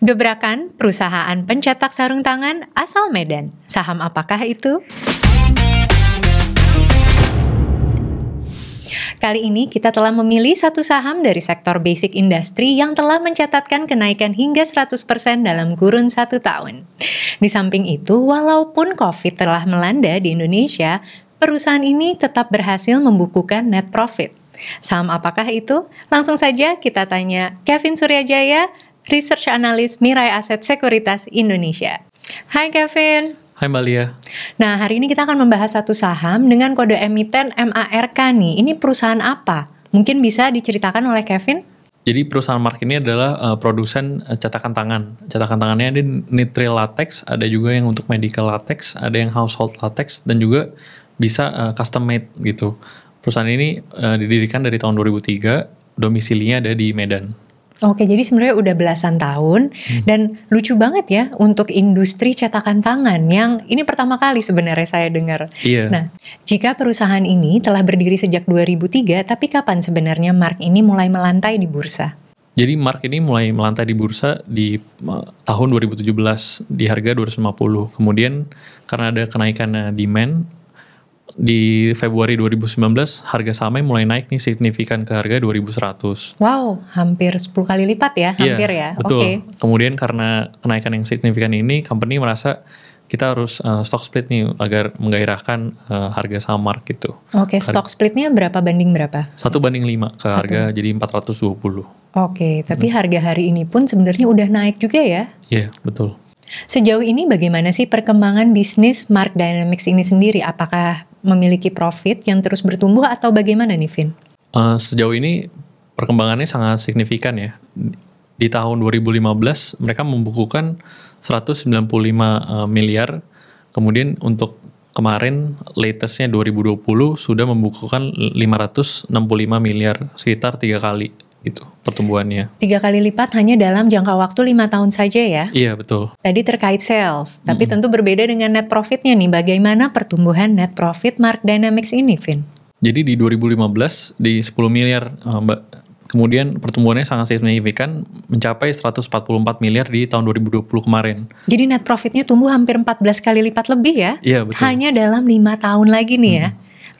[0.00, 3.52] Gebrakan perusahaan pencetak sarung tangan asal Medan.
[3.68, 4.80] Saham apakah itu?
[9.20, 14.32] Kali ini kita telah memilih satu saham dari sektor basic industry yang telah mencatatkan kenaikan
[14.32, 15.04] hingga 100%
[15.44, 16.88] dalam kurun satu tahun.
[17.36, 21.04] Di samping itu, walaupun COVID telah melanda di Indonesia,
[21.36, 24.32] perusahaan ini tetap berhasil membukukan net profit.
[24.80, 25.88] Saham apakah itu?
[26.08, 28.68] Langsung saja kita tanya Kevin Suryajaya,
[29.08, 32.04] Research Analyst Mirai Aset Sekuritas Indonesia.
[32.52, 33.40] Hai Kevin.
[33.56, 34.12] Hai Mbak Lia.
[34.60, 38.60] Nah, hari ini kita akan membahas satu saham dengan kode emiten MARK nih.
[38.60, 39.64] Ini perusahaan apa?
[39.96, 41.64] Mungkin bisa diceritakan oleh Kevin?
[42.04, 45.02] Jadi perusahaan Mark ini adalah uh, produsen uh, cetakan tangan.
[45.28, 50.24] Cetakan tangannya ada nitril latex, ada juga yang untuk medical latex, ada yang household latex,
[50.24, 50.72] dan juga
[51.20, 52.80] bisa uh, custom made gitu.
[53.20, 57.36] Perusahaan ini uh, didirikan dari tahun 2003, domisilinya ada di Medan.
[57.80, 60.04] Oke, jadi sebenarnya udah belasan tahun hmm.
[60.04, 65.48] dan lucu banget ya untuk industri cetakan tangan yang ini pertama kali sebenarnya saya dengar.
[65.64, 65.88] Iya.
[65.88, 66.04] Nah,
[66.44, 71.64] jika perusahaan ini telah berdiri sejak 2003, tapi kapan sebenarnya Mark ini mulai melantai di
[71.64, 72.20] bursa?
[72.60, 74.76] Jadi Mark ini mulai melantai di bursa di
[75.48, 76.04] tahun 2017
[76.68, 77.96] di harga 250.
[77.96, 78.44] Kemudian
[78.84, 80.44] karena ada kenaikan uh, demand
[81.36, 82.78] di Februari 2019
[83.26, 86.40] harga sahamnya mulai naik nih signifikan ke harga 2100.
[86.42, 88.90] Wow, hampir 10 kali lipat ya, iya, hampir ya.
[88.98, 89.20] Betul.
[89.22, 89.34] Okay.
[89.58, 92.64] Kemudian karena kenaikan yang signifikan ini, company merasa
[93.10, 97.18] kita harus uh, stock split nih agar menggairahkan uh, harga saham mark gitu.
[97.34, 99.34] Oke, okay, stock splitnya berapa banding berapa?
[99.34, 100.46] Satu banding lima ke Satu.
[100.46, 101.34] harga jadi 420.
[101.50, 102.94] Oke, okay, tapi hmm.
[102.94, 105.26] harga hari ini pun sebenarnya udah naik juga ya?
[105.50, 106.14] Iya, yeah, betul.
[106.70, 110.42] Sejauh ini bagaimana sih perkembangan bisnis Mark Dynamics ini sendiri?
[110.42, 114.10] Apakah memiliki profit yang terus bertumbuh atau bagaimana nih Vin?
[114.50, 115.46] Uh, sejauh ini
[115.94, 117.56] perkembangannya sangat signifikan ya.
[118.40, 120.80] Di tahun 2015 mereka membukukan
[121.20, 123.20] 195 uh, miliar.
[123.70, 124.58] Kemudian untuk
[124.96, 126.82] kemarin latestnya 2020
[127.14, 129.12] sudah membukukan 565
[129.62, 132.52] miliar sekitar tiga kali itu pertumbuhannya.
[132.60, 135.44] Tiga kali lipat hanya dalam jangka waktu lima tahun saja ya?
[135.50, 136.12] Iya betul.
[136.20, 137.72] Tadi terkait sales, tapi mm -hmm.
[137.80, 139.32] tentu berbeda dengan net profitnya nih.
[139.32, 142.44] Bagaimana pertumbuhan net profit Mark Dynamics ini, Vin?
[142.80, 145.60] Jadi di 2015 di 10 miliar, uh, Mbak.
[146.10, 151.30] Kemudian pertumbuhannya sangat signifikan mencapai 144 miliar di tahun 2020 kemarin.
[151.46, 154.12] Jadi net profitnya tumbuh hampir 14 kali lipat lebih ya?
[154.18, 154.58] Iya betul.
[154.58, 156.42] Hanya dalam lima tahun lagi nih hmm.
[156.42, 156.50] ya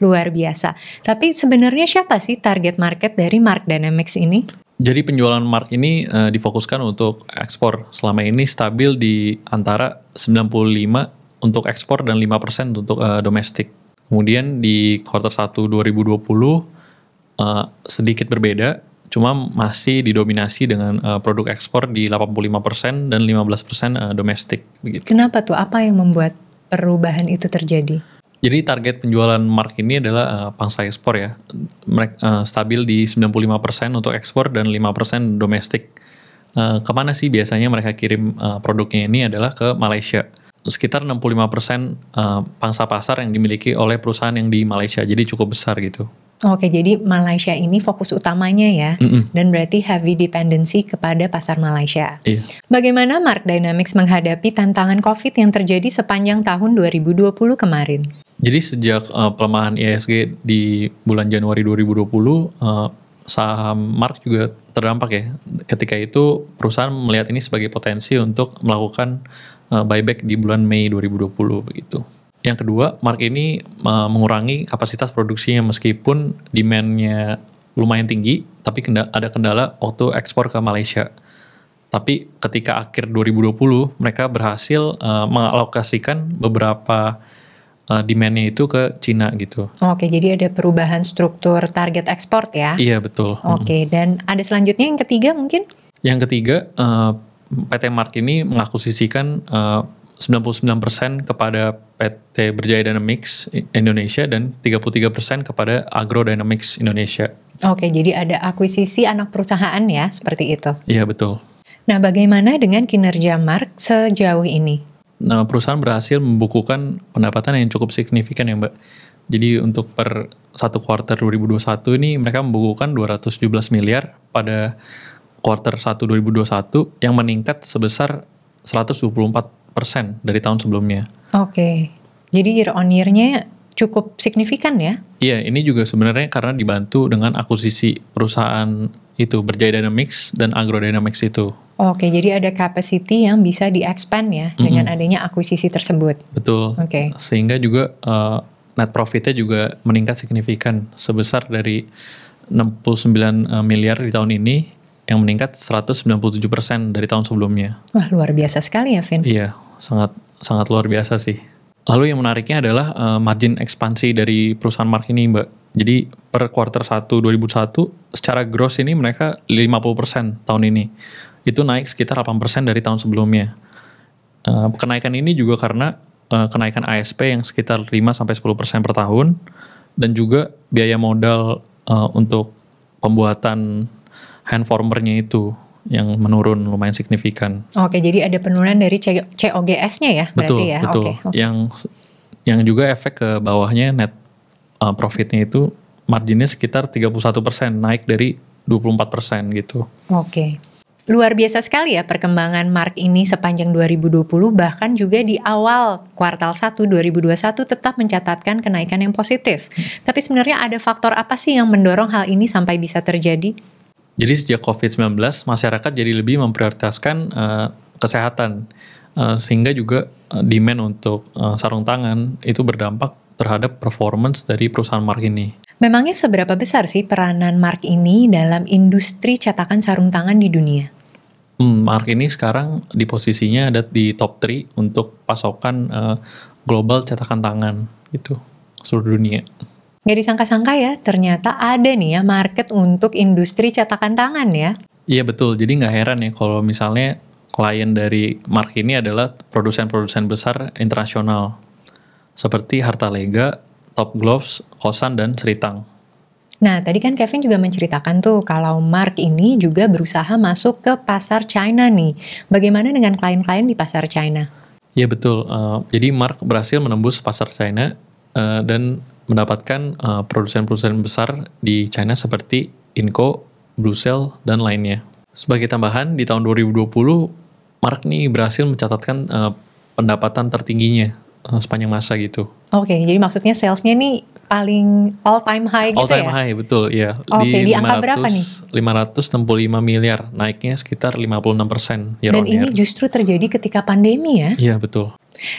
[0.01, 0.75] luar biasa.
[1.05, 4.43] Tapi sebenarnya siapa sih target market dari Mark Dynamics ini?
[4.81, 7.85] Jadi penjualan Mark ini uh, difokuskan untuk ekspor.
[7.93, 13.69] Selama ini stabil di antara 95 untuk ekspor dan 5% untuk uh, domestik.
[14.09, 18.81] Kemudian di quarter 1 2020 uh, sedikit berbeda,
[19.13, 25.05] cuma masih didominasi dengan uh, produk ekspor di 85% dan 15% uh, domestik begitu.
[25.05, 25.53] Kenapa tuh?
[25.53, 26.33] Apa yang membuat
[26.73, 28.01] perubahan itu terjadi?
[28.41, 31.37] Jadi target penjualan Mark ini adalah uh, pangsa ekspor ya.
[31.85, 33.37] Mereka uh, stabil di 95%
[33.93, 35.93] untuk ekspor dan 5% domestik.
[36.51, 40.25] Uh, ke mana sih biasanya mereka kirim uh, produknya ini adalah ke Malaysia.
[40.65, 41.13] Sekitar 65%
[42.17, 45.05] uh, pangsa pasar yang dimiliki oleh perusahaan yang di Malaysia.
[45.05, 46.09] Jadi cukup besar gitu.
[46.41, 49.23] Oke, jadi Malaysia ini fokus utamanya ya, mm -mm.
[49.29, 52.17] dan berarti heavy dependency kepada pasar Malaysia.
[52.25, 52.41] Iya.
[52.65, 58.01] Bagaimana Mark Dynamics menghadapi tantangan COVID yang terjadi sepanjang tahun 2020 kemarin?
[58.41, 62.89] Jadi sejak uh, pelemahan ISG di bulan Januari 2020, uh,
[63.29, 65.23] saham Mark juga terdampak ya.
[65.69, 69.21] Ketika itu perusahaan melihat ini sebagai potensi untuk melakukan
[69.69, 71.29] uh, buyback di bulan Mei 2020
[71.61, 72.01] begitu.
[72.41, 77.37] Yang kedua, Mark ini uh, mengurangi kapasitas produksinya meskipun demand-nya
[77.77, 81.13] lumayan tinggi, tapi kendala, ada kendala waktu ekspor ke Malaysia.
[81.93, 87.21] Tapi ketika akhir 2020, mereka berhasil uh, mengalokasikan beberapa
[87.91, 89.67] uh, demand-nya itu ke Cina gitu.
[89.83, 92.79] Oke, jadi ada perubahan struktur target ekspor ya?
[92.79, 93.35] Iya betul.
[93.43, 95.67] Oke, dan ada selanjutnya yang ketiga mungkin?
[96.01, 97.19] Yang ketiga, uh,
[97.51, 99.83] PT Mark ini mengakuisisikan uh,
[100.21, 107.33] 99% kepada PT Berjaya Dynamics Indonesia dan 33% kepada Agro Dynamics Indonesia.
[107.65, 110.71] Oke, jadi ada akuisisi anak perusahaan ya, seperti itu.
[110.85, 111.41] Iya, betul.
[111.89, 114.90] Nah, bagaimana dengan kinerja Mark sejauh ini?
[115.21, 118.73] Nah, perusahaan berhasil membukukan pendapatan yang cukup signifikan ya, Mbak.
[119.31, 124.75] Jadi untuk per satu kuartal 2021 ini mereka membukukan 217 miliar pada
[125.39, 128.27] kuartal 1 2021 yang meningkat sebesar
[128.67, 129.07] 124
[129.71, 131.07] persen dari tahun sebelumnya.
[131.31, 131.75] Oke, okay.
[132.35, 134.99] jadi year on year-nya cukup signifikan ya?
[135.23, 141.23] Iya, ini juga sebenarnya karena dibantu dengan akuisisi perusahaan itu Berjaya Dynamics dan Agro Dynamics
[141.23, 141.55] itu.
[141.81, 144.61] Oke, jadi ada capacity yang bisa di-expand ya Mm-mm.
[144.61, 146.13] dengan adanya akuisisi tersebut.
[146.29, 146.77] Betul.
[146.77, 147.09] Oke.
[147.17, 148.37] Sehingga juga eh,
[148.77, 151.89] net profitnya juga meningkat signifikan sebesar dari
[152.53, 154.77] 69 eh, miliar di tahun ini
[155.09, 156.05] yang meningkat 197%
[156.93, 157.81] dari tahun sebelumnya.
[157.97, 159.25] Wah, luar biasa sekali ya, Vin.
[159.25, 161.41] Iya, sangat sangat luar biasa sih.
[161.89, 165.47] Lalu yang menariknya adalah eh, margin ekspansi dari perusahaan Mark ini, Mbak.
[165.71, 170.83] Jadi per quarter 1 2001 secara gross ini mereka 50% tahun ini.
[171.47, 173.57] Itu naik sekitar 8% dari tahun sebelumnya.
[174.45, 175.97] Eh, kenaikan ini juga karena
[176.29, 179.37] eh, kenaikan ASP yang sekitar 5 sampai 10% per tahun
[179.97, 182.53] dan juga biaya modal eh, untuk
[183.01, 183.89] pembuatan
[184.45, 185.53] hand formernya itu
[185.89, 187.65] yang menurun lumayan signifikan.
[187.73, 190.79] Oke, jadi ada penurunan dari COGS-nya ya, berarti Betul, ya.
[190.85, 191.01] betul.
[191.01, 191.33] Oke, oke.
[191.33, 191.55] Yang
[192.45, 194.13] yang juga efek ke bawahnya net
[194.81, 195.73] uh, profitnya itu
[196.05, 197.21] marginnya sekitar 31%
[197.73, 199.89] naik dari 24% gitu.
[200.09, 200.57] Oke.
[201.09, 206.77] Luar biasa sekali ya perkembangan Mark ini sepanjang 2020 bahkan juga di awal kuartal 1
[206.77, 207.33] 2021
[207.65, 209.73] tetap mencatatkan kenaikan yang positif.
[210.05, 213.57] Tapi sebenarnya ada faktor apa sih yang mendorong hal ini sampai bisa terjadi?
[214.19, 215.17] Jadi sejak COVID-19
[215.49, 218.69] masyarakat jadi lebih memprioritaskan uh, kesehatan
[219.11, 225.03] Uh, sehingga juga uh, demand untuk uh, sarung tangan itu berdampak terhadap performance dari perusahaan
[225.03, 225.51] Mark ini.
[225.81, 230.93] Memangnya seberapa besar sih peranan Mark ini dalam industri cetakan sarung tangan di dunia?
[231.57, 236.15] Hmm, Mark ini sekarang di posisinya ada di top 3 untuk pasokan uh,
[236.69, 237.75] global cetakan tangan
[238.13, 238.37] gitu
[238.85, 239.41] seluruh dunia.
[240.05, 244.77] Nggak disangka-sangka ya, ternyata ada nih ya market untuk industri cetakan tangan ya.
[245.09, 247.17] Iya betul, jadi nggak heran ya kalau misalnya
[247.49, 251.57] klien dari Mark ini adalah produsen-produsen besar internasional
[252.37, 255.87] seperti Harta Lega, Top Gloves, Kosan, dan Seritang.
[256.61, 261.49] Nah, tadi kan Kevin juga menceritakan tuh kalau Mark ini juga berusaha masuk ke pasar
[261.49, 262.13] China nih.
[262.53, 264.45] Bagaimana dengan klien-klien di pasar China?
[264.93, 267.97] Iya betul, Uh, jadi Mark berhasil menembus pasar China
[268.37, 273.47] uh, dan mendapatkan uh, produsen-produsen besar di China seperti Inco,
[273.79, 275.01] Blue Cell, dan lainnya.
[275.31, 276.91] Sebagai tambahan, di tahun 2020,
[277.81, 279.51] Mark nih berhasil mencatatkan uh,
[279.95, 282.49] pendapatan tertingginya uh, sepanjang masa gitu.
[282.71, 286.31] Oke, jadi maksudnya salesnya nih paling all time high gitu All time ya?
[286.31, 287.19] high, betul, ya.
[287.27, 288.45] Oke, di angka berapa nih?
[288.71, 289.43] 565
[289.79, 292.75] miliar, naiknya sekitar 56% year Dan on ini year.
[292.75, 294.51] justru terjadi ketika pandemi ya.
[294.55, 295.11] Iya, betul.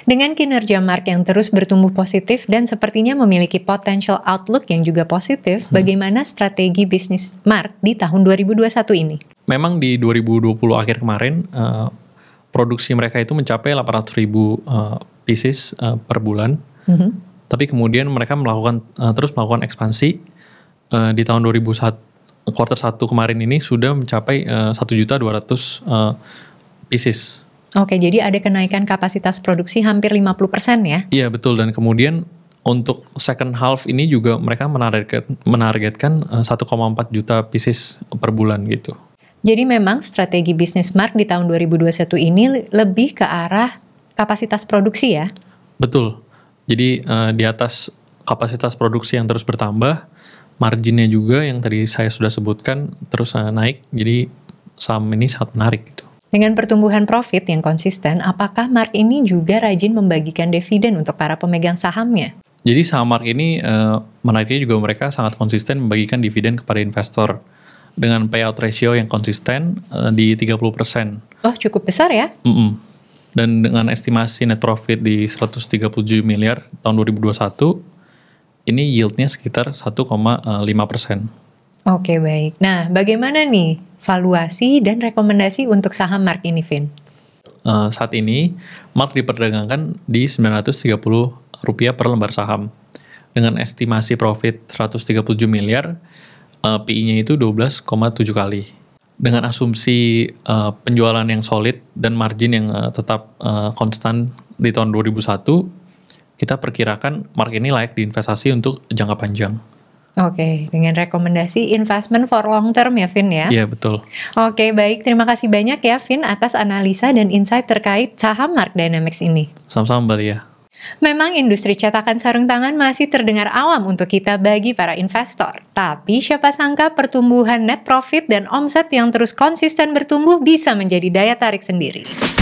[0.07, 5.67] Dengan kinerja Mark yang terus bertumbuh positif dan sepertinya memiliki potential outlook yang juga positif,
[5.67, 5.81] Hmm.
[5.81, 9.17] bagaimana strategi bisnis Mark di tahun 2021 ini?
[9.45, 11.89] Memang di 2020 akhir kemarin, eh,
[12.49, 16.59] produksi mereka itu mencapai 800 ribu eh, pieces eh, per bulan.
[16.87, 17.33] Mhm.
[17.49, 20.33] Tapi kemudian mereka melakukan eh, terus melakukan ekspansi
[20.93, 25.25] Eh, di tahun 2001 quarter 1 kemarin ini sudah mencapai eh, 1.200
[25.89, 26.13] eh,
[26.93, 27.49] pieces.
[27.73, 31.09] Oke, jadi ada kenaikan kapasitas produksi hampir 50% ya?
[31.09, 32.29] Iya betul dan kemudian
[32.61, 38.93] untuk second half ini juga mereka menargetkan menargetkan eh, 1,4 juta pieces per bulan gitu.
[39.43, 41.89] Jadi memang strategi bisnis Mark di tahun 2021
[42.21, 43.81] ini lebih ke arah
[44.15, 45.31] kapasitas produksi ya?
[45.81, 46.21] Betul.
[46.67, 47.91] Jadi eh, di atas
[48.23, 50.07] kapasitas produksi yang terus bertambah,
[50.63, 53.83] marginnya juga yang tadi saya sudah sebutkan terus eh, naik.
[53.91, 54.31] Jadi
[54.79, 56.05] saham ini sangat menarik gitu.
[56.33, 61.77] Dengan pertumbuhan profit yang konsisten, apakah Mark ini juga rajin membagikan dividen untuk para pemegang
[61.77, 62.33] sahamnya?
[62.65, 67.43] Jadi saham Mark ini eh, menariknya juga mereka sangat konsisten membagikan dividen kepada investor
[67.93, 71.45] dengan payout ratio yang konsisten eh, di 30%.
[71.45, 72.33] Oh, cukup besar ya?
[72.47, 72.92] Mm-mm.
[73.33, 75.89] Dan dengan estimasi net profit di 137
[76.21, 77.81] miliar tahun 2021,
[78.69, 80.45] ini yieldnya sekitar 1,5
[80.85, 81.33] persen.
[81.83, 82.61] Oke, baik.
[82.63, 86.93] Nah, bagaimana nih valuasi dan rekomendasi untuk saham Mark ini, Vin?
[87.63, 88.55] Eh, saat ini,
[88.93, 92.75] Mark diperdagangkan di 930 rupiah per lembar saham.
[93.33, 95.97] Dengan estimasi profit 137 miliar,
[96.63, 98.82] eh, PI-nya itu 12,7 kali.
[99.17, 104.91] Dengan asumsi eh, penjualan yang solid dan margin yang eh, tetap eh, konstan di tahun
[104.91, 105.43] 2001,
[106.39, 109.63] kita perkirakan Mark ini layak diinvestasi untuk jangka panjang.
[110.13, 113.49] Oke, dengan rekomendasi investment for long term ya, Vin ya?
[113.49, 114.05] Iya, betul.
[114.37, 115.09] Oke, baik.
[115.09, 119.49] Terima kasih banyak ya, Vin, atas analisa dan insight terkait saham Mark Dynamics ini.
[119.73, 120.52] Sama-sama, Mbak Lia.
[121.01, 125.63] Memang industri cetakan sarung tangan masih terdengar awam untuk kita bagi para investor.
[125.73, 131.35] Tapi siapa sangka pertumbuhan net profit dan omset yang terus konsisten bertumbuh bisa menjadi daya
[131.39, 132.42] tarik sendiri.